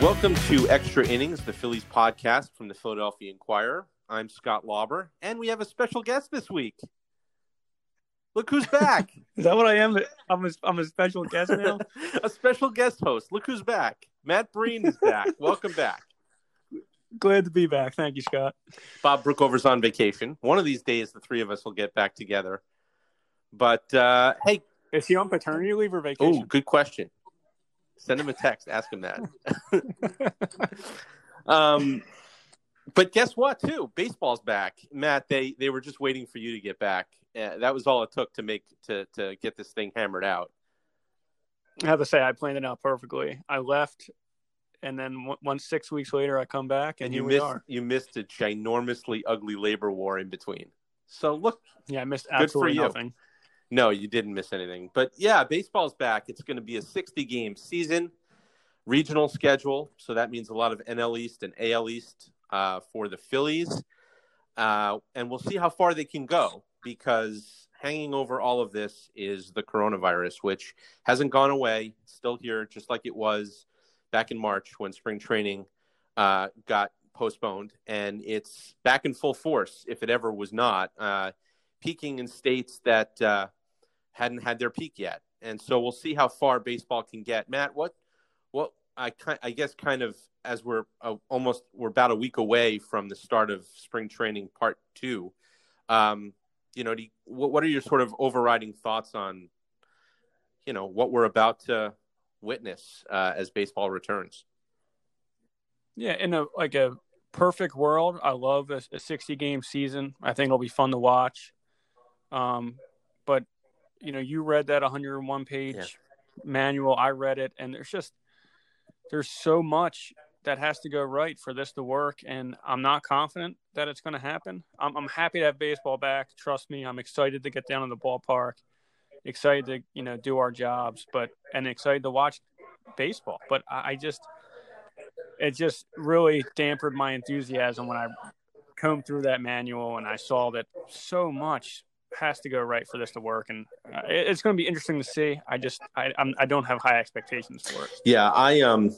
[0.00, 3.86] Welcome to Extra Innings, the Phillies podcast from the Philadelphia Inquirer.
[4.08, 6.76] I'm Scott Lauber, and we have a special guest this week.
[8.34, 9.10] Look who's back.
[9.36, 9.98] Is that what I am?
[10.30, 11.80] I'm a, I'm a special guest now.
[12.24, 13.30] a special guest host.
[13.30, 14.06] Look who's back.
[14.24, 15.28] Matt Breen is back.
[15.38, 16.02] Welcome back.
[17.18, 17.94] Glad to be back.
[17.94, 18.54] Thank you, Scott.
[19.02, 20.38] Bob Brookover's on vacation.
[20.40, 22.62] One of these days, the three of us will get back together.
[23.52, 24.62] But uh, hey,
[24.94, 26.42] is he on paternity leave or vacation?
[26.42, 27.10] Oh, good question.
[28.00, 28.66] Send him a text.
[28.66, 29.20] Ask him that.
[31.46, 32.02] um,
[32.94, 33.60] but guess what?
[33.60, 35.28] Too baseball's back, Matt.
[35.28, 37.08] They they were just waiting for you to get back.
[37.38, 40.50] Uh, that was all it took to make to to get this thing hammered out.
[41.82, 43.38] I have to say, I planned it out perfectly.
[43.48, 44.10] I left,
[44.82, 47.62] and then once six weeks later, I come back, and, and you missed are.
[47.66, 50.70] you missed a ginormously ugly labor war in between.
[51.06, 53.12] So look, yeah, I missed absolutely nothing.
[53.70, 54.90] No, you didn't miss anything.
[54.92, 56.24] But yeah, baseball's back.
[56.28, 58.10] It's going to be a 60 game season,
[58.84, 59.92] regional schedule.
[59.96, 63.82] So that means a lot of NL East and AL East uh, for the Phillies.
[64.56, 69.10] Uh, and we'll see how far they can go because hanging over all of this
[69.14, 73.66] is the coronavirus, which hasn't gone away, still here, just like it was
[74.10, 75.64] back in March when spring training
[76.16, 77.72] uh, got postponed.
[77.86, 81.30] And it's back in full force, if it ever was not, uh,
[81.80, 83.46] peaking in states that uh,
[84.12, 87.48] hadn't had their peak yet, and so we'll see how far baseball can get.
[87.48, 87.94] Matt, what
[88.50, 92.78] what I I guess kind of as we're uh, almost we're about a week away
[92.78, 95.32] from the start of spring training part two.
[95.88, 96.32] Um,
[96.74, 99.48] you know, you, what what are your sort of overriding thoughts on
[100.66, 101.94] you know what we're about to
[102.40, 104.44] witness uh, as baseball returns?
[105.96, 106.96] Yeah, in a like a
[107.32, 110.14] perfect world, I love a, a 60 game season.
[110.22, 111.52] I think it'll be fun to watch.
[112.32, 112.76] Um,
[113.26, 113.44] but
[114.00, 115.84] you know, you read that 101 page yeah.
[116.44, 116.94] manual.
[116.96, 118.12] I read it, and there's just
[119.10, 120.12] there's so much
[120.44, 124.00] that has to go right for this to work, and I'm not confident that it's
[124.00, 124.64] going to happen.
[124.78, 126.28] I'm, I'm happy to have baseball back.
[126.36, 128.54] Trust me, I'm excited to get down to the ballpark,
[129.24, 132.40] excited to you know do our jobs, but and excited to watch
[132.96, 133.38] baseball.
[133.48, 134.20] But I, I just
[135.38, 138.08] it just really dampened my enthusiasm when I
[138.76, 141.84] combed through that manual and I saw that so much
[142.18, 144.98] has to go right for this to work, and uh, it's going to be interesting
[144.98, 145.40] to see.
[145.48, 147.90] I just I I'm, I do not have high expectations for it.
[148.04, 148.90] Yeah, I um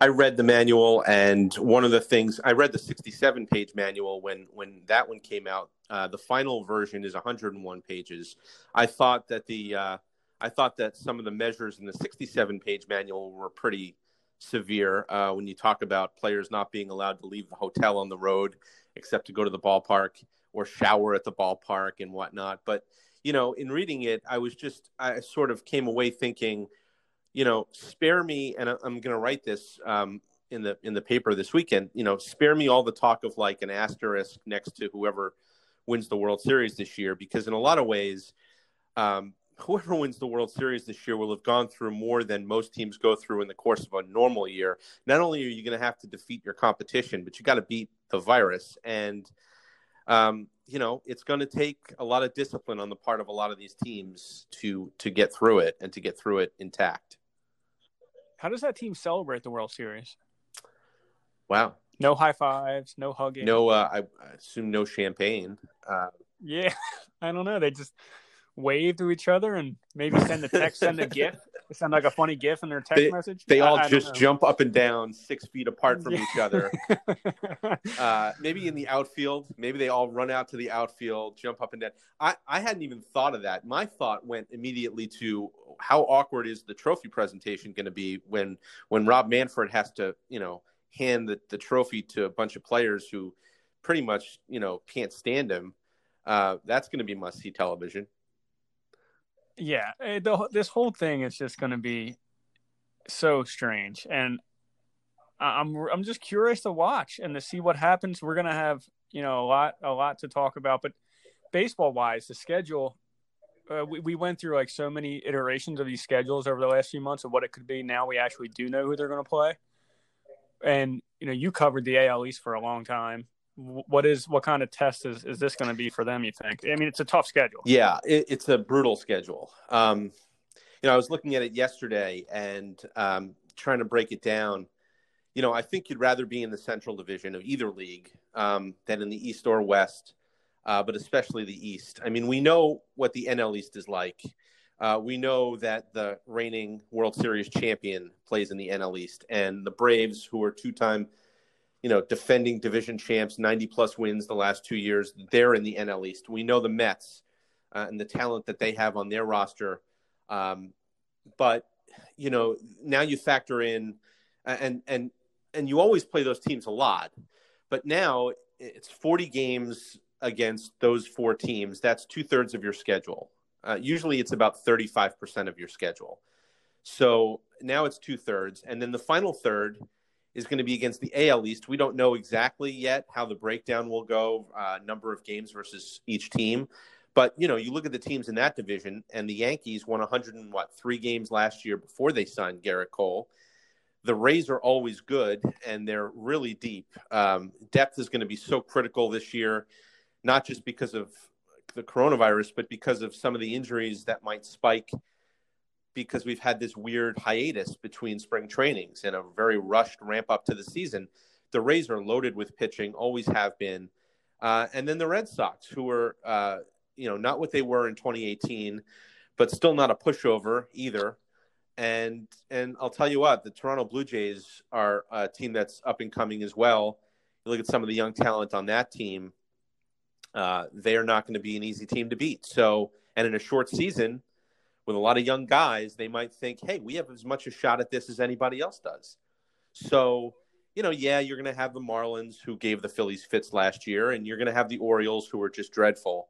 [0.00, 4.20] I read the manual, and one of the things I read the 67 page manual
[4.20, 5.70] when when that one came out.
[5.90, 8.36] Uh, the final version is 101 pages.
[8.74, 9.98] I thought that the uh,
[10.40, 13.96] I thought that some of the measures in the 67 page manual were pretty
[14.38, 18.08] severe uh, when you talk about players not being allowed to leave the hotel on
[18.08, 18.56] the road
[18.96, 20.22] except to go to the ballpark
[20.54, 22.60] or shower at the ballpark and whatnot.
[22.64, 22.84] But
[23.22, 26.68] you know, in reading it, I was just I sort of came away thinking,
[27.32, 30.20] you know, spare me, and I'm going to write this um,
[30.50, 31.90] in the in the paper this weekend.
[31.94, 35.34] You know, spare me all the talk of like an asterisk next to whoever
[35.86, 38.32] wins the World Series this year, because in a lot of ways.
[38.96, 42.74] Um, whoever wins the World Series this year will have gone through more than most
[42.74, 44.78] teams go through in the course of a normal year.
[45.06, 47.62] Not only are you going to have to defeat your competition, but you got to
[47.62, 48.76] beat the virus.
[48.84, 49.30] And
[50.06, 53.28] um, you know, it's going to take a lot of discipline on the part of
[53.28, 56.52] a lot of these teams to to get through it and to get through it
[56.58, 57.18] intact.
[58.36, 60.16] How does that team celebrate the World Series?
[61.48, 61.76] Wow.
[62.00, 63.44] No high fives, no hugging.
[63.44, 65.58] No, uh, I, I assume no champagne.
[65.88, 66.08] Uh,
[66.42, 66.72] yeah,
[67.22, 67.58] I don't know.
[67.58, 67.92] They just
[68.56, 71.38] wave to each other and maybe send a text, send a GIF.
[71.74, 73.44] Sound like a funny GIF in their text they, message.
[73.46, 76.22] They all I, just jump up and down six feet apart from yeah.
[76.22, 76.72] each other.
[77.98, 81.72] uh, maybe in the outfield, maybe they all run out to the outfield, jump up
[81.72, 81.90] and down.
[82.20, 83.64] I, I hadn't even thought of that.
[83.66, 88.56] My thought went immediately to how awkward is the trophy presentation going to be when
[88.88, 92.64] when Rob Manfred has to, you know, hand the, the trophy to a bunch of
[92.64, 93.34] players who
[93.82, 95.74] pretty much, you know, can't stand him.
[96.24, 98.06] Uh, that's going to be must see television
[99.56, 102.16] yeah, eh, the, this whole thing is just going to be
[103.08, 104.40] so strange, and
[105.40, 108.22] I'm I'm just curious to watch and to see what happens.
[108.22, 110.92] We're going to have you know a lot a lot to talk about, but
[111.52, 112.96] baseball wise, the schedule.
[113.70, 116.90] Uh, we, we went through like so many iterations of these schedules over the last
[116.90, 117.82] few months of what it could be.
[117.82, 119.54] Now we actually do know who they're going to play.
[120.62, 124.42] And, you know, you covered the AL East for a long time what is what
[124.42, 126.60] kind of test is, is this going to be for them you think?
[126.64, 127.60] I mean it's a tough schedule.
[127.64, 129.50] Yeah it, it's a brutal schedule.
[129.68, 130.12] Um,
[130.82, 134.66] you know i was looking at it yesterday and um, trying to break it down.
[135.34, 138.74] You know i think you'd rather be in the central division of either league um,
[138.86, 140.14] than in the east or west
[140.66, 142.00] uh, but especially the east.
[142.04, 144.20] I mean we know what the nl east is like.
[144.80, 149.64] Uh, we know that the reigning World Series champion plays in the NL East, and
[149.64, 151.06] the Braves, who are two-time,
[151.84, 156.08] you know, defending division champs, 90-plus wins the last two years, they're in the NL
[156.08, 156.30] East.
[156.30, 157.20] We know the Mets
[157.72, 159.82] uh, and the talent that they have on their roster,
[160.30, 160.72] um,
[161.36, 161.66] but
[162.16, 163.96] you know, now you factor in,
[164.46, 165.10] and and
[165.52, 167.12] and you always play those teams a lot,
[167.68, 171.80] but now it's 40 games against those four teams.
[171.80, 173.30] That's two thirds of your schedule.
[173.62, 176.22] Uh, usually it's about 35% of your schedule.
[176.82, 178.62] So now it's two thirds.
[178.66, 179.76] And then the final third
[180.34, 181.68] is going to be against the AL East.
[181.68, 186.00] We don't know exactly yet how the breakdown will go, uh, number of games versus
[186.06, 186.68] each team.
[187.14, 190.00] But you know, you look at the teams in that division, and the Yankees won
[190.00, 193.28] 100 and what three games last year before they signed Gerrit Cole.
[194.02, 196.86] The Rays are always good, and they're really deep.
[197.10, 199.66] Um, depth is going to be so critical this year,
[200.24, 201.10] not just because of
[201.74, 204.90] the coronavirus, but because of some of the injuries that might spike
[205.94, 210.44] because we've had this weird hiatus between spring trainings and a very rushed ramp up
[210.44, 211.08] to the season.
[211.52, 213.88] The Rays are loaded with pitching, always have been.
[214.40, 216.58] Uh, and then the Red Sox, who are, uh,
[216.96, 218.82] you know, not what they were in 2018,
[219.36, 221.16] but still not a pushover either.
[221.76, 226.00] And and I'll tell you what, the Toronto Blue Jays are a team that's up
[226.00, 226.98] and coming as well.
[227.44, 229.32] You look at some of the young talent on that team
[230.34, 232.44] uh, they are not going to be an easy team to beat.
[232.44, 234.22] So, and in a short season
[234.86, 237.50] with a lot of young guys, they might think, hey, we have as much a
[237.50, 239.16] shot at this as anybody else does.
[239.72, 240.34] So,
[240.74, 243.86] you know, yeah, you're going to have the Marlins who gave the Phillies fits last
[243.86, 246.28] year, and you're going to have the Orioles who are just dreadful.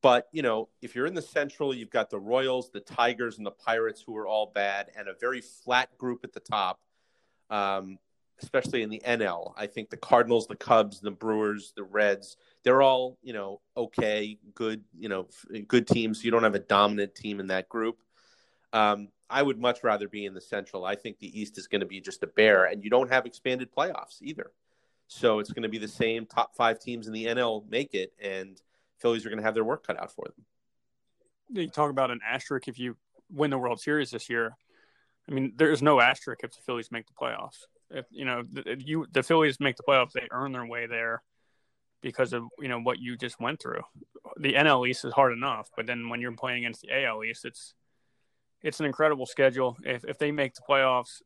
[0.00, 3.46] But, you know, if you're in the Central, you've got the Royals, the Tigers, and
[3.46, 6.80] the Pirates who are all bad, and a very flat group at the top.
[7.50, 7.98] Um,
[8.42, 9.52] especially in the NL.
[9.56, 14.38] I think the Cardinals, the Cubs, the Brewers, the Reds, they're all, you know, okay,
[14.54, 15.28] good, you know,
[15.68, 16.24] good teams.
[16.24, 17.98] You don't have a dominant team in that group.
[18.72, 20.84] Um, I would much rather be in the Central.
[20.84, 23.26] I think the East is going to be just a bear, and you don't have
[23.26, 24.50] expanded playoffs either.
[25.06, 28.12] So it's going to be the same top five teams in the NL make it,
[28.20, 28.60] and
[28.98, 30.44] Phillies are going to have their work cut out for them.
[31.50, 32.96] You talk about an asterisk if you
[33.30, 34.56] win the World Series this year.
[35.28, 38.76] I mean, there's no asterisk if the Phillies make the playoffs if you know the,
[38.78, 41.22] you the Phillies make the playoffs, they earn their way there
[42.02, 43.82] because of you know what you just went through.
[44.38, 47.44] The NL East is hard enough, but then when you're playing against the AL East,
[47.44, 47.74] it's
[48.62, 49.76] it's an incredible schedule.
[49.84, 51.22] If if they make the playoffs,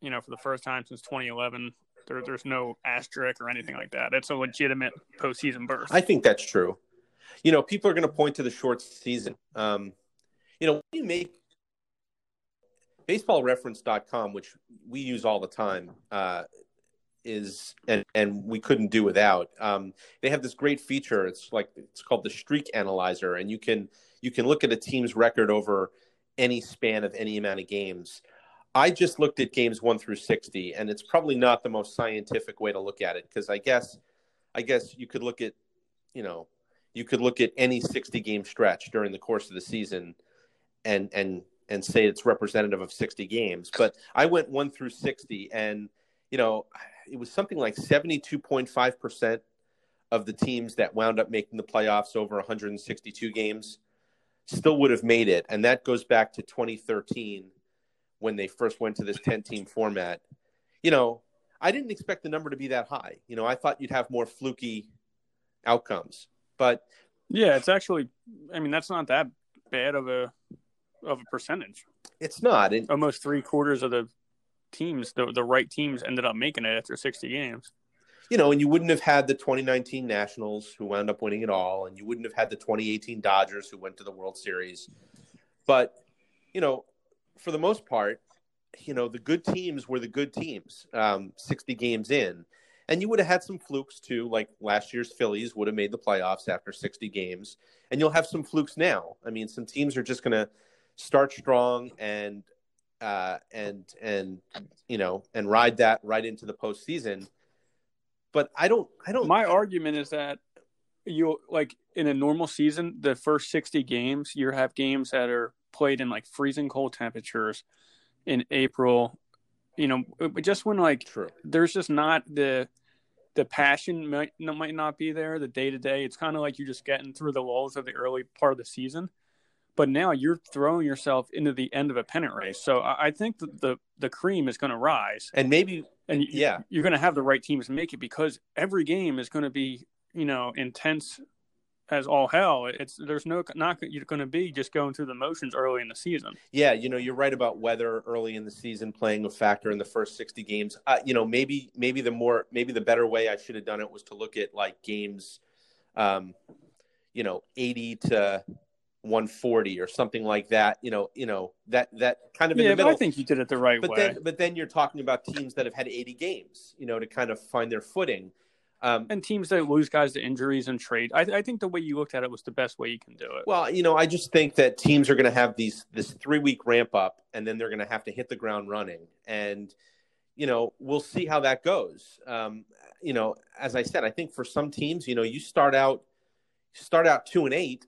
[0.00, 1.72] you know, for the first time since 2011,
[2.06, 4.12] there, there's no asterisk or anything like that.
[4.12, 5.88] It's a legitimate postseason berth.
[5.90, 6.78] I think that's true.
[7.44, 9.36] You know, people are going to point to the short season.
[9.54, 9.92] Um,
[10.58, 11.34] you know, when you make
[13.08, 14.54] baseballreference.com, which
[14.86, 16.44] we use all the time, uh,
[17.24, 19.50] is and and we couldn't do without.
[19.58, 21.26] Um, they have this great feature.
[21.26, 23.88] It's like it's called the streak analyzer, and you can
[24.20, 25.90] you can look at a team's record over
[26.36, 28.22] any span of any amount of games.
[28.74, 32.60] I just looked at games one through sixty, and it's probably not the most scientific
[32.60, 33.98] way to look at it because I guess
[34.54, 35.54] I guess you could look at
[36.14, 36.46] you know
[36.94, 40.14] you could look at any sixty game stretch during the course of the season
[40.84, 43.70] and and and say it's representative of 60 games.
[43.76, 45.88] But I went one through 60, and
[46.30, 46.66] you know,
[47.10, 49.42] it was something like 72.5 percent
[50.10, 53.78] of the teams that wound up making the playoffs over 162 games
[54.46, 57.44] still would have made it, and that goes back to 2013
[58.18, 60.20] when they first went to this 10 team format.
[60.82, 61.22] You know,
[61.60, 63.16] I didn't expect the number to be that high.
[63.26, 64.88] You know, I thought you'd have more fluky
[65.66, 66.82] outcomes, but
[67.28, 68.08] yeah, it's actually.
[68.54, 69.28] I mean, that's not that
[69.70, 70.32] bad of a
[71.06, 71.84] of a percentage.
[72.20, 72.72] It's not.
[72.72, 74.08] It, Almost three quarters of the
[74.72, 77.72] teams, the, the right teams, ended up making it after 60 games.
[78.30, 81.48] You know, and you wouldn't have had the 2019 Nationals who wound up winning it
[81.48, 84.90] all, and you wouldn't have had the 2018 Dodgers who went to the World Series.
[85.66, 85.94] But,
[86.52, 86.84] you know,
[87.38, 88.20] for the most part,
[88.80, 92.44] you know, the good teams were the good teams, um, 60 games in.
[92.88, 95.92] And you would have had some flukes too, like last year's Phillies would have made
[95.92, 97.56] the playoffs after 60 games.
[97.90, 99.16] And you'll have some flukes now.
[99.26, 100.48] I mean, some teams are just going to
[100.98, 102.42] start strong and
[103.00, 104.40] uh, and and
[104.88, 107.26] you know and ride that right into the postseason.
[108.32, 108.88] But I don't.
[109.06, 109.26] I don't.
[109.26, 110.38] My argument is that
[111.06, 115.54] you like in a normal season, the first sixty games, you have games that are
[115.72, 117.64] played in like freezing cold temperatures
[118.26, 119.18] in April.
[119.76, 120.04] You know,
[120.42, 121.28] just when like True.
[121.44, 122.68] there's just not the
[123.36, 125.38] the passion might might not be there.
[125.38, 127.86] The day to day, it's kind of like you're just getting through the lulls of
[127.86, 129.08] the early part of the season
[129.78, 132.58] but now you're throwing yourself into the end of a pennant race.
[132.58, 136.26] So I, think that the the cream is going to rise, and maybe and you,
[136.32, 139.44] yeah, you're going to have the right teams make it because every game is going
[139.44, 141.20] to be you know intense
[141.90, 142.66] as all hell.
[142.66, 145.86] It's there's no not you're going to be just going through the motions early in
[145.86, 146.34] the season.
[146.50, 149.78] Yeah, you know, you're right about weather early in the season playing a factor in
[149.78, 150.76] the first 60 games.
[150.88, 153.80] Uh, you know, maybe maybe the more maybe the better way I should have done
[153.80, 155.38] it was to look at like games,
[155.94, 156.34] um,
[157.14, 158.44] you know, 80 to
[159.02, 160.78] 140 or something like that.
[160.82, 162.92] You know, you know that that kind of in yeah, the middle.
[162.92, 163.96] I think you did it the right but way.
[163.96, 166.74] then but then you're talking about teams that have had 80 games.
[166.78, 168.32] You know, to kind of find their footing.
[168.80, 171.10] Um, and teams that lose guys to injuries and trade.
[171.12, 173.14] I, I, think the way you looked at it was the best way you can
[173.14, 173.42] do it.
[173.44, 176.38] Well, you know, I just think that teams are going to have these this three
[176.38, 179.74] week ramp up, and then they're going to have to hit the ground running, and
[180.36, 182.20] you know, we'll see how that goes.
[182.24, 182.64] Um,
[183.02, 186.02] you know, as I said, I think for some teams, you know, you start out
[186.72, 187.86] start out two and eight,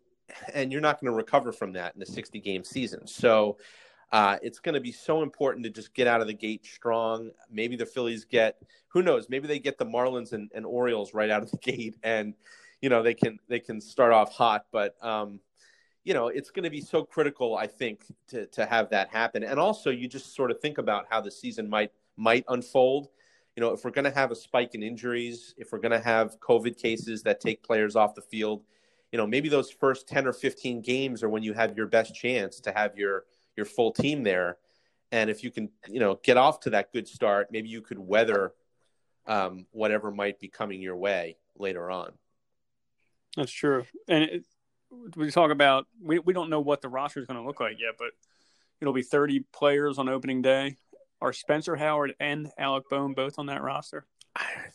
[0.54, 3.06] and you're not going to recover from that in a 60 game season.
[3.06, 3.58] So.
[4.12, 7.30] Uh, it's going to be so important to just get out of the gate strong.
[7.48, 8.60] Maybe the Phillies get
[8.90, 9.28] who knows?
[9.28, 12.34] Maybe they get the Marlins and, and Orioles right out of the gate, and
[12.80, 14.66] you know they can they can start off hot.
[14.70, 15.40] But um,
[16.04, 19.42] you know it's going to be so critical, I think, to to have that happen.
[19.42, 23.08] And also, you just sort of think about how the season might might unfold.
[23.56, 26.00] You know, if we're going to have a spike in injuries, if we're going to
[26.00, 28.62] have COVID cases that take players off the field,
[29.12, 32.14] you know, maybe those first ten or fifteen games are when you have your best
[32.14, 33.24] chance to have your
[33.56, 34.58] your full team there.
[35.12, 37.98] And if you can, you know, get off to that good start, maybe you could
[37.98, 38.52] weather
[39.26, 42.12] um, whatever might be coming your way later on.
[43.36, 43.84] That's true.
[44.08, 44.44] And it,
[45.16, 47.80] we talk about we, we don't know what the roster is going to look like
[47.80, 48.10] yet, but
[48.80, 50.76] it'll be 30 players on opening day.
[51.20, 54.06] Are Spencer Howard and Alec Bohm both on that roster?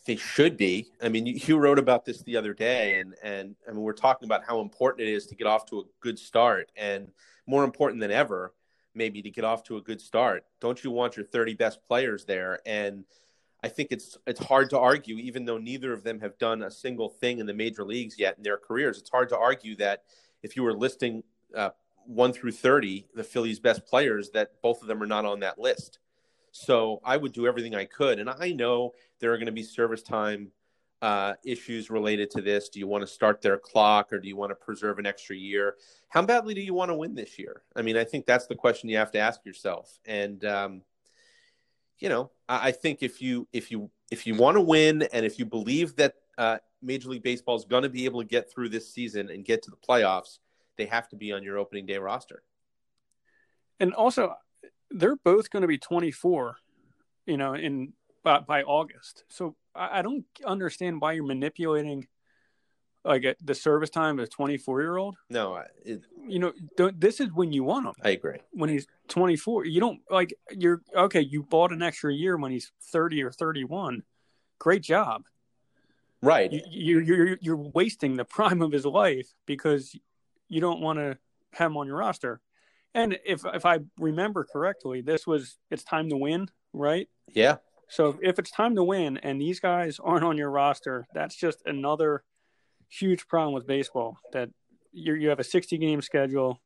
[0.06, 0.88] They should be.
[1.02, 4.26] I mean, you wrote about this the other day, and and I mean, we're talking
[4.26, 7.10] about how important it is to get off to a good start, and
[7.46, 8.54] more important than ever,
[8.94, 10.44] maybe to get off to a good start.
[10.60, 12.60] Don't you want your 30 best players there?
[12.66, 13.04] And
[13.62, 16.70] I think it's it's hard to argue, even though neither of them have done a
[16.70, 18.98] single thing in the major leagues yet in their careers.
[18.98, 20.04] It's hard to argue that
[20.42, 21.22] if you were listing
[21.54, 21.70] uh,
[22.04, 25.58] one through 30, the Phillies' best players, that both of them are not on that
[25.58, 25.98] list.
[26.58, 29.62] So I would do everything I could, and I know there are going to be
[29.62, 30.50] service time
[31.02, 32.68] uh, issues related to this?
[32.68, 35.36] Do you want to start their clock or do you want to preserve an extra
[35.36, 35.76] year?
[36.08, 37.62] How badly do you want to win this year?
[37.74, 39.98] I mean, I think that's the question you have to ask yourself.
[40.06, 40.82] And um,
[41.98, 45.26] you know, I, I, think if you if you if you want to win and
[45.26, 48.50] if you believe that uh, Major League Baseball is going to be able to get
[48.50, 50.38] through this season and get to the playoffs,
[50.76, 52.42] they have to be on your opening day roster.
[53.78, 54.34] And also,
[54.90, 56.56] they're both going to be 24,
[57.26, 59.24] you know, in by, by August.
[59.28, 62.06] So I, I don't understand why you're manipulating
[63.04, 65.16] like a, the service time of a 24 year old.
[65.30, 67.94] No, it, you know, don't this is when you want him.
[68.02, 68.38] I agree.
[68.52, 71.20] When he's 24, you don't like you're okay.
[71.20, 74.02] You bought an extra year when he's 30 or 31.
[74.58, 75.22] Great job.
[76.22, 76.50] Right.
[76.52, 79.96] You, you, you're you're wasting the prime of his life because
[80.48, 81.18] you don't want to
[81.52, 82.40] have him on your roster.
[82.96, 87.08] And if if I remember correctly, this was it's time to win, right?
[87.28, 87.56] Yeah.
[87.88, 91.62] So if it's time to win and these guys aren't on your roster, that's just
[91.66, 92.24] another
[92.88, 94.16] huge problem with baseball.
[94.32, 94.48] That
[94.92, 96.62] you you have a 60 game schedule,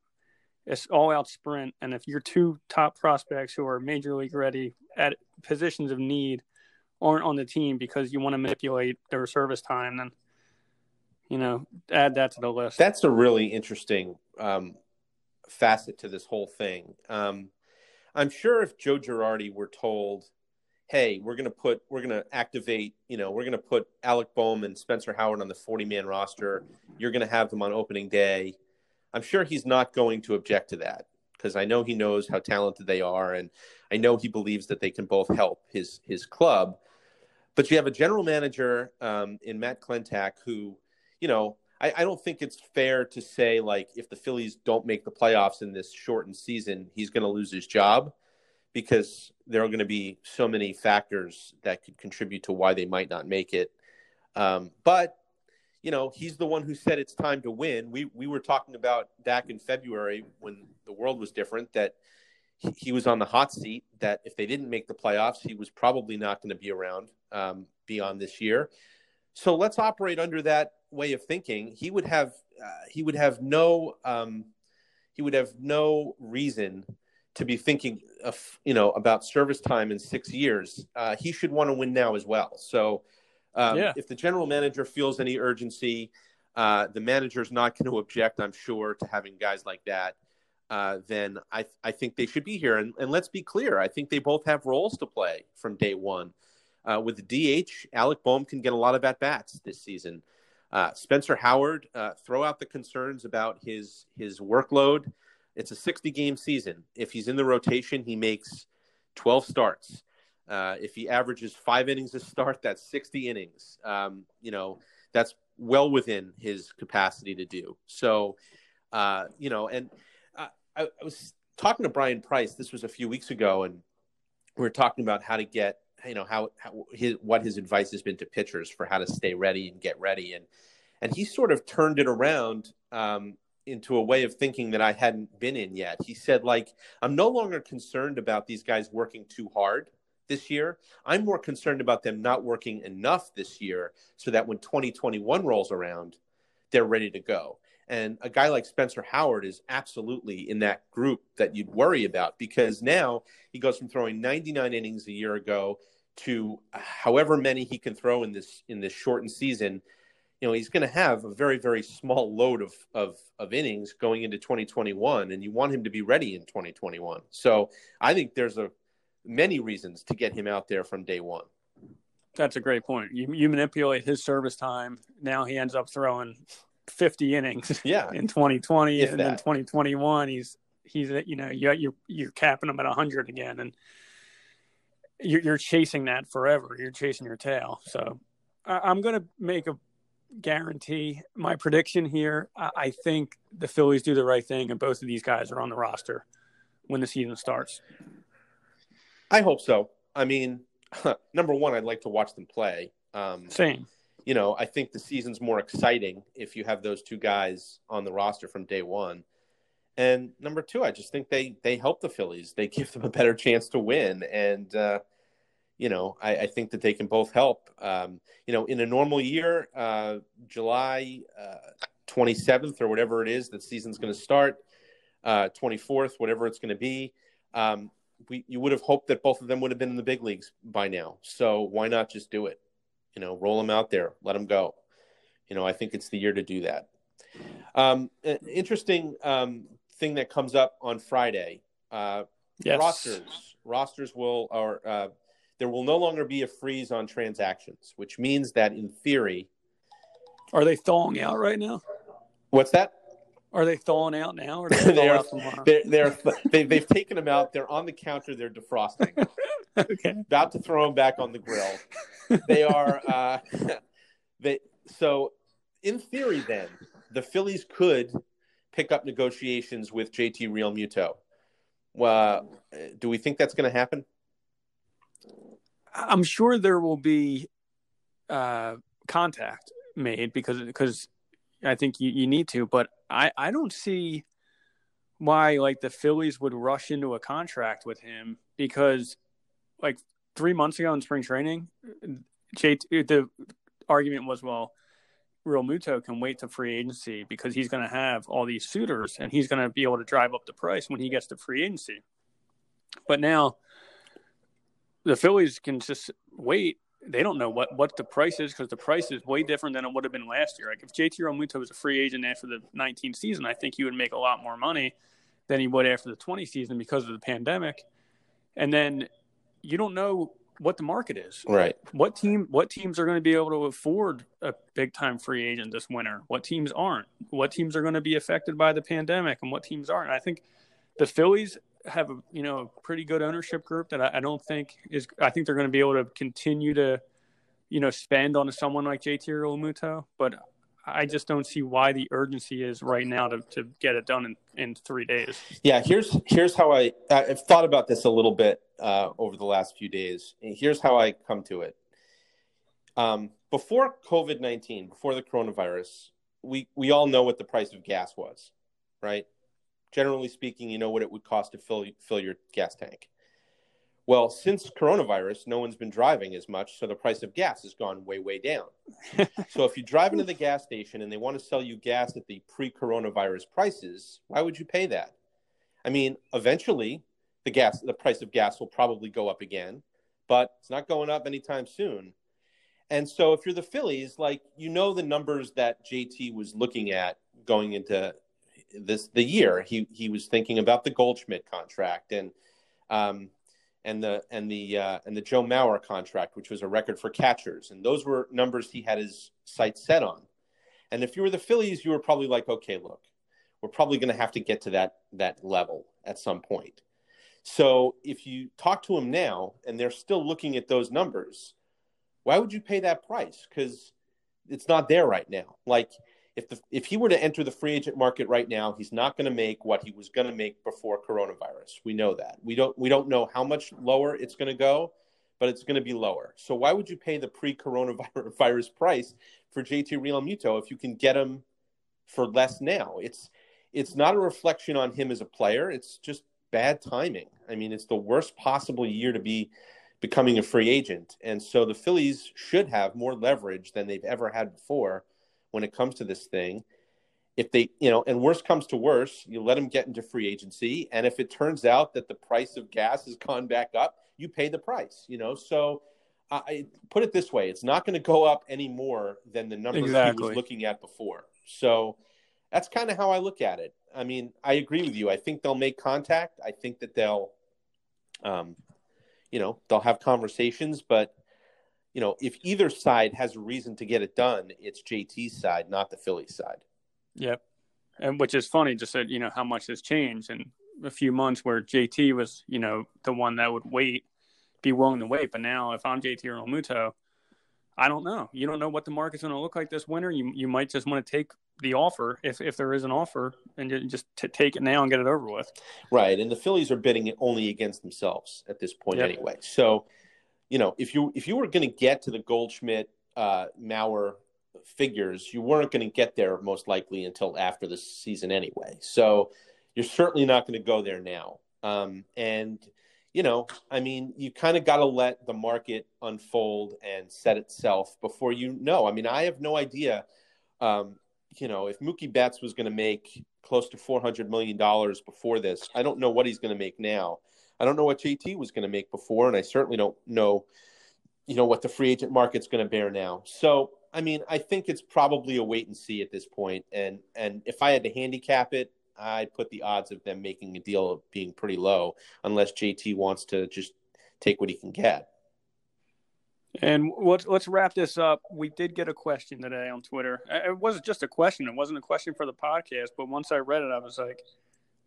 [0.67, 4.77] it's all out sprint, and if your two top prospects who are major league ready
[4.97, 6.43] at positions of need
[7.03, 10.13] aren't on the team because you want to manipulate their service time, then
[11.29, 12.79] you know add that to the list.
[12.79, 14.77] That's a really interesting um,
[15.51, 16.95] facet to this whole thing.
[17.09, 17.49] Um,
[18.15, 20.25] I'm sure if Joe Girardi were told
[20.91, 23.87] hey, we're going to put, we're going to activate, you know, we're going to put
[24.03, 26.65] Alec Bohm and Spencer Howard on the 40 man roster.
[26.99, 28.57] You're going to have them on opening day.
[29.15, 32.41] I'm sure he's not going to object to that because I know he knows how
[32.41, 33.35] talented they are.
[33.35, 33.51] And
[33.93, 36.77] I know he believes that they can both help his, his club.
[37.55, 40.77] But you have a general manager um, in Matt Klentak who,
[41.21, 44.87] you know, I, I don't think it's fair to say like if the Phillies don't
[44.87, 48.13] make the playoffs in this shortened season, he's going to lose his job
[48.73, 52.87] because there are going to be so many factors that could contribute to why they
[52.87, 53.71] might not make it.
[54.37, 55.17] Um, but
[55.83, 57.91] you know, he's the one who said it's time to win.
[57.91, 61.95] We we were talking about back in February when the world was different that
[62.59, 63.85] he, was on the hot seat.
[64.01, 67.09] That if they didn't make the playoffs, he was probably not going to be around
[67.33, 68.69] um, beyond this year.
[69.33, 71.75] So let's operate under that way of thinking.
[71.77, 72.33] He would have
[72.63, 74.47] uh, he would have no um,
[75.13, 76.85] he would have no reason
[77.35, 81.51] to be thinking of, you know about service time in six years, uh, he should
[81.51, 82.53] want to win now as well.
[82.59, 83.03] So,
[83.55, 83.93] um, yeah.
[83.97, 86.11] if the general manager feels any urgency,
[86.57, 90.17] uh, the manager's not going to object, I'm sure, to having guys like that.
[90.69, 92.77] Uh, then I, I think they should be here.
[92.77, 95.95] And, and let's be clear, I think they both have roles to play from day
[95.95, 96.33] one.
[96.85, 100.23] Uh, with DH, Alec Bohm can get a lot of at bats this season.
[100.73, 105.13] Uh, Spencer Howard, uh, throw out the concerns about his his workload.
[105.57, 106.85] It's a 60 game season.
[106.95, 108.67] If he's in the rotation, he makes
[109.17, 110.05] 12 starts.
[110.49, 113.79] Uh, if he averages five innings a start, that's 60 innings.
[113.85, 114.79] Um, you know,
[115.13, 117.77] that's well within his capacity to do.
[117.87, 118.37] So,
[118.93, 119.91] uh, you know, and
[120.81, 122.55] I, I, was talking to Bryan Price.
[122.55, 123.81] This was a few weeks ago, and
[124.57, 127.91] we were talking about how to get, you know, how, how his what his advice
[127.93, 130.45] has been to pitchers for how to stay ready and get ready, and
[131.03, 134.93] and he sort of turned it around um, into a way of thinking that I
[134.93, 135.99] hadn't been in yet.
[136.05, 139.91] He said, like, I'm no longer concerned about these guys working too hard
[140.29, 140.79] this year.
[141.05, 145.73] I'm more concerned about them not working enough this year so that when 2021 rolls
[145.73, 146.17] around,
[146.71, 147.59] they're ready to go.
[147.91, 152.39] And a guy like Spencer Howard is absolutely in that group that you'd worry about
[152.39, 155.79] because now he goes from throwing 99 innings a year ago
[156.17, 159.81] to however many he can throw in this in this shortened season
[160.41, 163.93] you know he's going to have a very very small load of, of of innings
[163.93, 167.71] going into 2021 and you want him to be ready in 2021 so
[168.01, 168.71] i think there's a
[169.25, 171.45] many reasons to get him out there from day one.
[172.37, 173.13] That's a great point.
[173.13, 174.99] You, you manipulate his service time.
[175.21, 176.37] Now he ends up throwing
[176.91, 179.25] 50 innings yeah in 2020 if and that.
[179.25, 183.75] then 2021 he's he's you know you, you're you're capping him at 100 again and
[185.21, 188.19] you're, you're chasing that forever you're chasing your tail so
[188.67, 189.77] I'm going to make a
[190.41, 192.49] guarantee my prediction here.
[192.57, 195.71] I think the Phillies do the right thing, and both of these guys are on
[195.71, 196.25] the roster
[196.87, 197.81] when the season starts.
[199.31, 199.91] I hope so.
[200.15, 200.61] I mean,
[201.35, 202.93] number one, I'd like to watch them play.
[203.15, 203.87] Um, Same.
[204.25, 208.05] You know, I think the season's more exciting if you have those two guys on
[208.05, 209.25] the roster from day one.
[209.97, 212.55] And number two, I just think they they help the Phillies.
[212.57, 215.01] They give them a better chance to win, and uh,
[215.81, 217.71] you know, I, I, think that they can both help.
[217.79, 221.55] Um, you know, in a normal year, uh, July uh,
[222.07, 224.59] 27th or whatever it is, the season's going to start,
[225.25, 227.15] uh, 24th, whatever it's going to be.
[227.55, 227.91] Um,
[228.29, 230.23] we, you would have hoped that both of them would have been in the big
[230.23, 231.17] leagues by now.
[231.23, 232.61] So why not just do it?
[233.15, 234.75] You know, roll them out there, let them go.
[235.49, 236.89] You know, I think it's the year to do that.
[237.75, 239.65] Um, interesting um,
[239.99, 241.63] thing that comes up on Friday.
[241.91, 242.25] Uh,
[242.63, 242.79] yes.
[242.79, 245.09] Rosters, rosters will or uh,
[245.59, 249.49] there will no longer be a freeze on transactions, which means that in theory.
[250.53, 251.83] Are they thawing out right now?
[252.51, 252.95] What's that?
[253.53, 254.63] Are they thawing out now?
[254.63, 255.25] Or they they are,
[255.65, 256.19] they're, they're,
[256.51, 257.53] they, they've taken them out.
[257.53, 258.35] They're on the counter.
[258.35, 259.13] They're defrosting.
[259.77, 260.15] okay.
[260.27, 261.71] About to throw them back on the grill.
[262.49, 263.01] They are.
[263.11, 263.39] Uh,
[264.41, 265.33] they so
[265.83, 266.69] in theory, then
[267.13, 268.13] the Phillies could
[268.73, 271.17] pick up negotiations with JT Real Realmuto.
[271.99, 272.43] Uh,
[272.99, 274.05] do we think that's going to happen?
[275.93, 277.49] I'm sure there will be
[278.29, 278.77] uh,
[279.09, 281.09] contact made because because
[281.65, 284.25] I think you, you need to, but I, I don't see
[285.19, 289.17] why like the Phillies would rush into a contract with him because
[289.83, 289.99] like
[290.37, 291.69] three months ago in spring training,
[292.57, 293.29] J, the
[293.89, 294.73] argument was well,
[295.47, 299.33] Realmuto can wait to free agency because he's going to have all these suitors and
[299.33, 301.63] he's going to be able to drive up the price when he gets to free
[301.63, 302.03] agency.
[303.09, 303.57] But now
[305.05, 306.79] the Phillies can just wait.
[307.07, 309.87] They don't know what, what the price is because the price is way different than
[309.87, 310.69] it would have been last year.
[310.69, 313.85] Like if JT Realmuto was a free agent after the 19 season, I think he
[313.85, 314.95] would make a lot more money
[315.49, 317.83] than he would after the 20 season because of the pandemic.
[318.57, 319.09] And then
[319.63, 321.43] you don't know what the market is.
[321.49, 321.75] Right.
[321.93, 325.47] What team what teams are going to be able to afford a big time free
[325.47, 326.21] agent this winter?
[326.29, 327.07] What teams aren't?
[327.31, 330.11] What teams are going to be affected by the pandemic and what teams aren't?
[330.11, 330.43] I think
[330.99, 334.43] the Phillies have a you know a pretty good ownership group that I, I don't
[334.43, 335.07] think is.
[335.19, 337.01] I think they're going to be able to continue to,
[337.71, 340.35] you know, spend on someone like JT Realmuto, but
[340.93, 344.25] I just don't see why the urgency is right now to, to get it done
[344.25, 345.41] in, in three days.
[345.63, 349.45] Yeah, here's here's how I I've thought about this a little bit uh, over the
[349.45, 350.35] last few days.
[350.41, 351.77] Here's how I come to it.
[352.97, 356.11] Um, before COVID nineteen, before the coronavirus,
[356.43, 358.51] we we all know what the price of gas was,
[359.03, 359.27] right?
[359.93, 363.09] generally speaking, you know what it would cost to fill fill your gas tank.
[364.11, 367.75] Well, since coronavirus, no one's been driving as much, so the price of gas has
[367.75, 368.65] gone way, way down.
[369.49, 372.17] so if you drive into the gas station and they want to sell you gas
[372.17, 375.13] at the pre-coronavirus prices, why would you pay that?
[375.85, 377.05] I mean, eventually
[377.45, 379.81] the gas the price of gas will probably go up again,
[380.27, 382.13] but it's not going up anytime soon.
[382.91, 386.91] And so if you're the Phillies, like you know the numbers that JT was looking
[386.91, 388.13] at going into
[388.75, 392.33] this the year he he was thinking about the Goldschmidt contract and
[392.91, 393.31] um,
[393.85, 397.11] and the and the uh, and the Joe Mauer contract, which was a record for
[397.11, 400.23] catchers, and those were numbers he had his sights set on.
[400.91, 403.01] And if you were the Phillies, you were probably like, okay, look,
[403.63, 406.83] we're probably going to have to get to that that level at some point.
[407.43, 411.55] So if you talk to them now and they're still looking at those numbers,
[412.25, 413.47] why would you pay that price?
[413.49, 413.93] Because
[414.49, 415.57] it's not there right now.
[415.67, 415.93] Like
[416.37, 419.17] if the if he were to enter the free agent market right now, he's not
[419.17, 421.81] going to make what he was going to make before coronavirus.
[421.85, 422.39] We know that.
[422.43, 424.93] We don't we don't know how much lower it's going to go,
[425.39, 426.35] but it's going to be lower.
[426.37, 429.15] So why would you pay the pre-coronavirus price
[429.51, 431.43] for JT Realmuto if you can get him
[432.07, 432.97] for less now?
[433.03, 433.31] It's
[433.73, 435.71] it's not a reflection on him as a player.
[435.71, 437.29] It's just bad timing.
[437.49, 439.51] I mean, it's the worst possible year to be
[440.01, 441.17] becoming a free agent.
[441.23, 445.05] And so the Phillies should have more leverage than they've ever had before
[445.51, 446.65] when it comes to this thing.
[447.37, 450.29] If they, you know, and worst comes to worst, you let them get into free
[450.29, 450.89] agency.
[450.93, 454.29] And if it turns out that the price of gas has gone back up, you
[454.29, 455.35] pay the price, you know.
[455.35, 455.83] So
[456.31, 459.57] I put it this way it's not going to go up any more than the
[459.57, 460.23] numbers exactly.
[460.23, 461.25] he was looking at before.
[461.47, 461.97] So
[462.53, 463.75] that's kind of how I look at it.
[463.95, 465.11] I mean, I agree with you.
[465.11, 466.39] I think they'll make contact.
[466.45, 467.31] I think that they'll,
[468.25, 468.55] um,
[469.33, 470.83] you know, they'll have conversations.
[470.83, 471.15] But
[471.95, 475.69] you know, if either side has a reason to get it done, it's JT's side,
[475.69, 476.59] not the Phillies side.
[477.17, 477.43] Yep,
[477.99, 480.53] and which is funny, just that you know how much has changed in
[480.85, 484.05] a few months, where JT was, you know, the one that would wait,
[484.63, 485.33] be willing to wait.
[485.33, 486.93] But now, if I'm JT or Realmuto,
[487.77, 488.29] I don't know.
[488.33, 490.11] You don't know what the market's going to look like this winter.
[490.11, 493.35] You you might just want to take the offer if if there is an offer
[493.57, 495.51] and just t- take it now and get it over with.
[495.91, 499.11] Right, and the Phillies are bidding it only against themselves at this point yep.
[499.11, 499.37] anyway.
[499.41, 499.87] So,
[500.51, 504.15] you know, if you if you were going to get to the Goldschmidt uh, Mauer
[504.65, 508.77] figures, you weren't going to get there most likely until after the season anyway.
[508.81, 509.31] So,
[509.75, 511.39] you're certainly not going to go there now.
[511.63, 512.59] Um, and
[513.13, 517.37] you know, I mean, you kind of got to let the market unfold and set
[517.37, 518.87] itself before you know.
[518.87, 520.05] I mean, I have no idea,
[520.61, 520.97] um,
[521.37, 524.57] you know, if Mookie Betts was going to make close to $400 million
[525.05, 527.19] before this, I don't know what he's going to make now.
[527.61, 530.47] I don't know what JT was going to make before, and I certainly don't know,
[531.27, 533.23] you know, what the free agent market's going to bear now.
[533.27, 536.65] So, I mean, I think it's probably a wait and see at this point.
[536.73, 540.57] And and if I had to handicap it, I'd put the odds of them making
[540.57, 543.73] a deal being pretty low, unless JT wants to just
[544.21, 545.09] take what he can get.
[546.63, 548.23] And let's let's wrap this up.
[548.33, 550.21] We did get a question today on Twitter.
[550.29, 551.47] It wasn't just a question.
[551.47, 554.21] It wasn't a question for the podcast, but once I read it, I was like,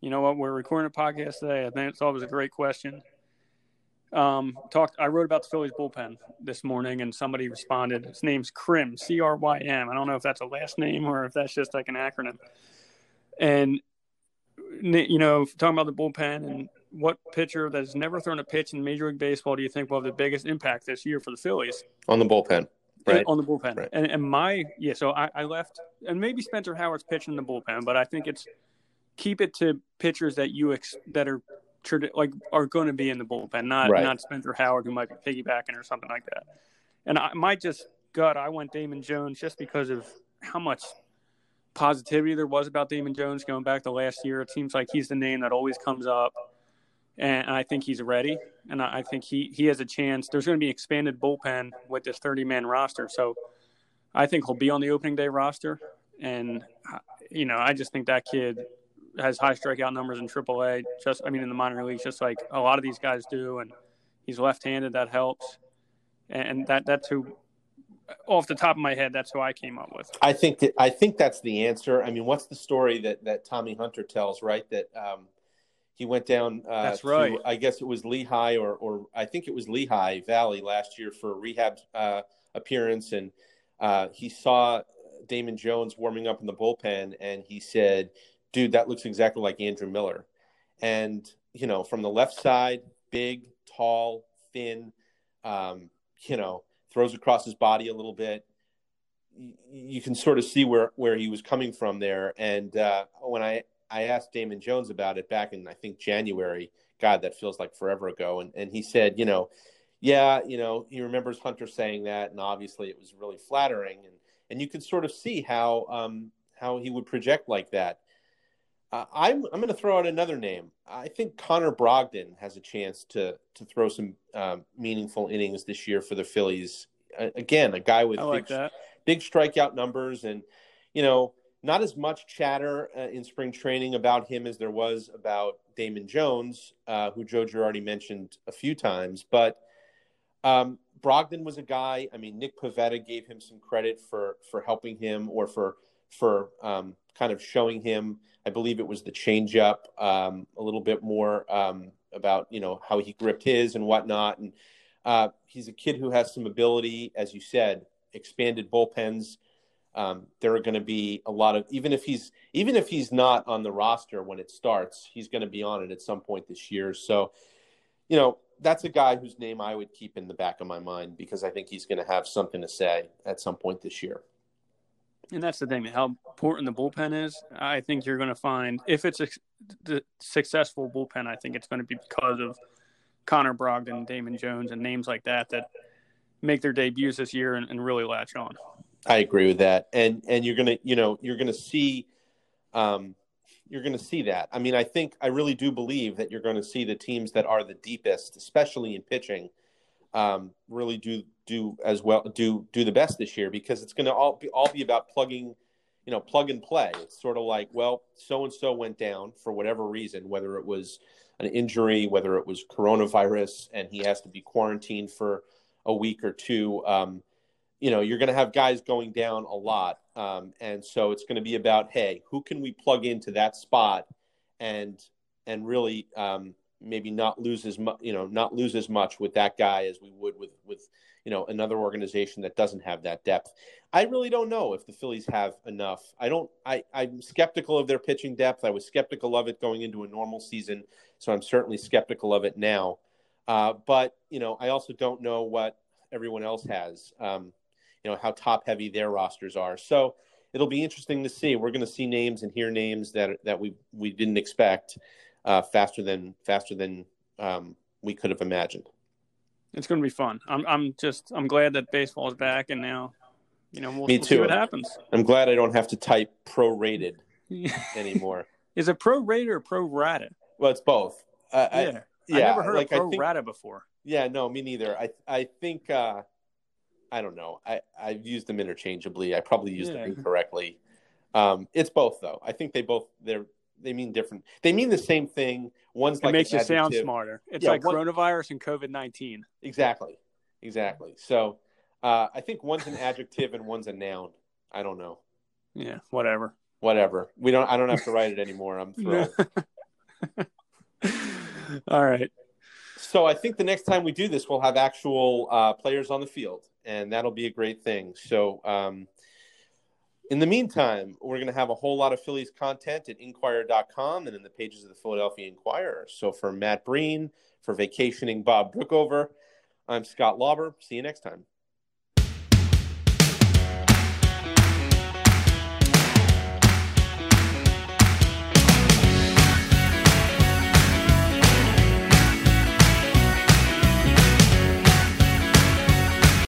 [0.04, 0.36] you know what?
[0.36, 1.66] We're recording a podcast today.
[1.66, 3.00] I think it's always a great question.
[4.12, 4.96] Um, talked.
[4.98, 8.04] I wrote about the Phillies bullpen this morning, and somebody responded.
[8.04, 9.88] His name's Crim, C R Y M.
[9.88, 12.36] I don't know if that's a last name or if that's just like an acronym.
[13.40, 13.80] And
[14.82, 18.74] you know, talking about the bullpen and what pitcher that has never thrown a pitch
[18.74, 21.30] in Major League Baseball do you think will have the biggest impact this year for
[21.30, 21.82] the Phillies?
[22.08, 22.68] On the bullpen,
[23.06, 23.24] right?
[23.26, 23.88] On the bullpen, right.
[23.94, 24.92] and, and my yeah.
[24.92, 28.26] So I, I left, and maybe Spencer Howard's pitching in the bullpen, but I think
[28.26, 28.46] it's
[29.16, 31.40] keep it to pitchers that you ex, that are
[32.14, 34.02] like are going to be in the bullpen, not right.
[34.02, 36.44] not Spencer Howard who might be piggybacking or something like that.
[37.06, 40.06] And I might just gut I went Damon Jones just because of
[40.40, 40.82] how much
[41.74, 44.40] positivity there was about Damon Jones going back to last year.
[44.40, 46.32] It seems like he's the name that always comes up,
[47.18, 48.38] and I think he's ready.
[48.70, 50.28] And I think he he has a chance.
[50.28, 53.34] There's going to be expanded bullpen with this 30 man roster, so
[54.14, 55.78] I think he'll be on the opening day roster.
[56.20, 56.98] And uh,
[57.30, 58.58] you know, I just think that kid
[59.18, 60.82] has high strikeout numbers in AAA.
[61.02, 63.58] Just I mean, in the minor leagues, just like a lot of these guys do,
[63.58, 63.72] and
[64.24, 64.92] he's left-handed.
[64.92, 65.58] That helps,
[66.28, 67.36] and that that's who
[68.26, 70.10] off the top of my head, that's who I came up with.
[70.20, 72.02] I think that I think that's the answer.
[72.02, 74.42] I mean, what's the story that that Tommy Hunter tells?
[74.42, 75.28] Right, that um,
[75.94, 76.62] he went down.
[76.68, 77.32] Uh, that's right.
[77.32, 80.98] To, I guess it was Lehigh, or or I think it was Lehigh Valley last
[80.98, 82.22] year for a rehab uh,
[82.54, 83.32] appearance, and
[83.80, 84.82] uh, he saw
[85.26, 88.10] Damon Jones warming up in the bullpen, and he said,
[88.54, 90.24] "Dude, that looks exactly like Andrew Miller."
[90.80, 93.42] And you know, from the left side, big,
[93.76, 94.92] tall, thin.
[95.44, 95.90] Um,
[96.26, 96.64] you know
[96.94, 98.46] throws across his body a little bit.
[99.72, 102.32] You can sort of see where, where he was coming from there.
[102.38, 106.70] And uh, when I, I asked Damon Jones about it back in, I think, January,
[107.00, 108.40] God, that feels like forever ago.
[108.40, 109.50] And, and he said, you know,
[110.00, 112.30] yeah, you know, he remembers Hunter saying that.
[112.30, 113.98] And obviously it was really flattering.
[114.04, 114.14] And,
[114.50, 117.98] and you could sort of see how, um, how he would project like that.
[118.94, 120.70] Uh, I'm I'm going to throw out another name.
[120.88, 125.88] I think Connor Brogdon has a chance to to throw some um, meaningful innings this
[125.88, 126.86] year for the Phillies.
[127.18, 128.70] Uh, again, a guy with like big,
[129.04, 130.42] big, strikeout numbers, and
[130.92, 131.32] you know,
[131.64, 136.06] not as much chatter uh, in spring training about him as there was about Damon
[136.06, 139.26] Jones, uh, who Joe Girardi mentioned a few times.
[139.28, 139.58] But
[140.44, 142.06] um, Brogdon was a guy.
[142.14, 145.78] I mean, Nick Pivetta gave him some credit for for helping him or for
[146.10, 148.18] for um, kind of showing him.
[148.46, 152.80] I believe it was the changeup, um, a little bit more um, about you know
[152.86, 154.38] how he gripped his and whatnot.
[154.38, 154.52] And
[155.04, 159.38] uh, he's a kid who has some ability, as you said, expanded bullpens.
[159.94, 163.12] Um, there are going to be a lot of even if he's even if he's
[163.12, 166.20] not on the roster when it starts, he's going to be on it at some
[166.20, 166.92] point this year.
[166.92, 167.32] So,
[168.08, 170.80] you know, that's a guy whose name I would keep in the back of my
[170.80, 174.02] mind because I think he's going to have something to say at some point this
[174.02, 174.22] year.
[175.32, 177.40] And that's the thing, how important the bullpen is.
[177.54, 179.28] I think you're going to find if it's a
[180.20, 182.58] successful bullpen, I think it's going to be because of
[183.26, 185.70] Connor Brogdon, Damon Jones, and names like that that
[186.42, 188.54] make their debuts this year and, and really latch on.
[189.06, 192.06] I agree with that, and and you're gonna you know you're gonna see,
[192.72, 193.14] um,
[193.68, 194.48] you're gonna see that.
[194.50, 197.32] I mean, I think I really do believe that you're going to see the teams
[197.32, 199.50] that are the deepest, especially in pitching,
[200.14, 204.06] um, really do do as well do do the best this year because it's going
[204.06, 205.54] to all be all be about plugging
[206.06, 206.90] you know plug and play.
[206.96, 210.64] It's sort of like well so and so went down for whatever reason whether it
[210.64, 211.00] was
[211.40, 215.42] an injury whether it was coronavirus and he has to be quarantined for
[215.84, 216.84] a week or two.
[216.86, 217.22] Um,
[217.80, 219.98] you know you're going to have guys going down a lot.
[220.16, 223.56] Um, and so it's going to be about hey who can we plug into that
[223.56, 224.06] spot
[224.60, 224.98] and
[225.46, 229.34] and really um, maybe not lose as much, you know, not lose as much with
[229.34, 230.88] that guy as we would with with
[231.24, 233.52] you know another organization that doesn't have that depth.
[233.92, 236.12] I really don't know if the Phillies have enough.
[236.18, 236.50] I don't.
[236.66, 238.64] I I'm skeptical of their pitching depth.
[238.64, 240.84] I was skeptical of it going into a normal season,
[241.18, 242.98] so I'm certainly skeptical of it now.
[243.48, 245.76] Uh, but you know, I also don't know what
[246.12, 247.12] everyone else has.
[247.20, 247.52] Um,
[248.04, 249.76] you know how top heavy their rosters are.
[249.76, 250.16] So
[250.52, 251.56] it'll be interesting to see.
[251.56, 254.98] We're going to see names and hear names that that we we didn't expect
[255.44, 257.04] uh, faster than faster than
[257.38, 258.88] um, we could have imagined.
[259.72, 260.40] It's going to be fun.
[260.46, 263.12] I'm I'm just I'm glad that baseball is back, and now
[263.72, 264.34] you know we'll, Me we'll too.
[264.36, 264.88] see what happens.
[265.12, 267.16] I'm glad I don't have to type prorated
[267.96, 268.46] anymore.
[268.76, 270.30] Is it pro rated or pro rata?
[270.58, 271.24] Well, it's both.
[271.52, 271.78] Uh, yeah.
[271.78, 271.82] I,
[272.26, 273.84] yeah, I never heard like, of pro think, rata before.
[274.04, 274.96] Yeah, no, me neither.
[274.98, 276.22] I I think uh,
[277.10, 277.60] I don't know.
[277.66, 279.34] I I've used them interchangeably.
[279.34, 280.02] I probably used Yeah.
[280.04, 280.78] them incorrectly.
[281.34, 282.38] Um, it's both though.
[282.44, 283.46] I think they both they're
[283.80, 284.44] they mean different.
[284.62, 285.70] They mean the same thing.
[285.94, 287.42] One's It like makes you sound smarter.
[287.48, 289.44] It's Yeah, like one- coronavirus and COVID nineteen.
[289.62, 290.18] Exactly,
[290.62, 291.14] exactly.
[291.16, 291.58] So
[292.02, 294.30] uh, I think one's an adjective and one's a noun.
[294.72, 295.20] I don't know.
[295.74, 296.54] Yeah, whatever.
[296.80, 297.30] Whatever.
[297.36, 297.70] We don't.
[297.70, 298.78] I don't have to write it anymore.
[298.78, 299.32] I'm thrilled.
[301.88, 302.30] All right.
[302.96, 306.20] So I think the next time we do this, we'll have actual uh, players on
[306.20, 308.14] the field, and that'll be a great thing.
[308.16, 309.06] So um,
[310.30, 314.26] in the meantime, we're going to have a whole lot of Phillies content at Inquirer.com
[314.26, 316.06] and in the pages of the Philadelphia Inquirer.
[316.08, 317.30] So for Matt Breen,
[317.62, 319.28] for vacationing Bob Brookover,
[319.88, 320.74] I'm Scott Lauber.
[320.80, 321.44] See you next time.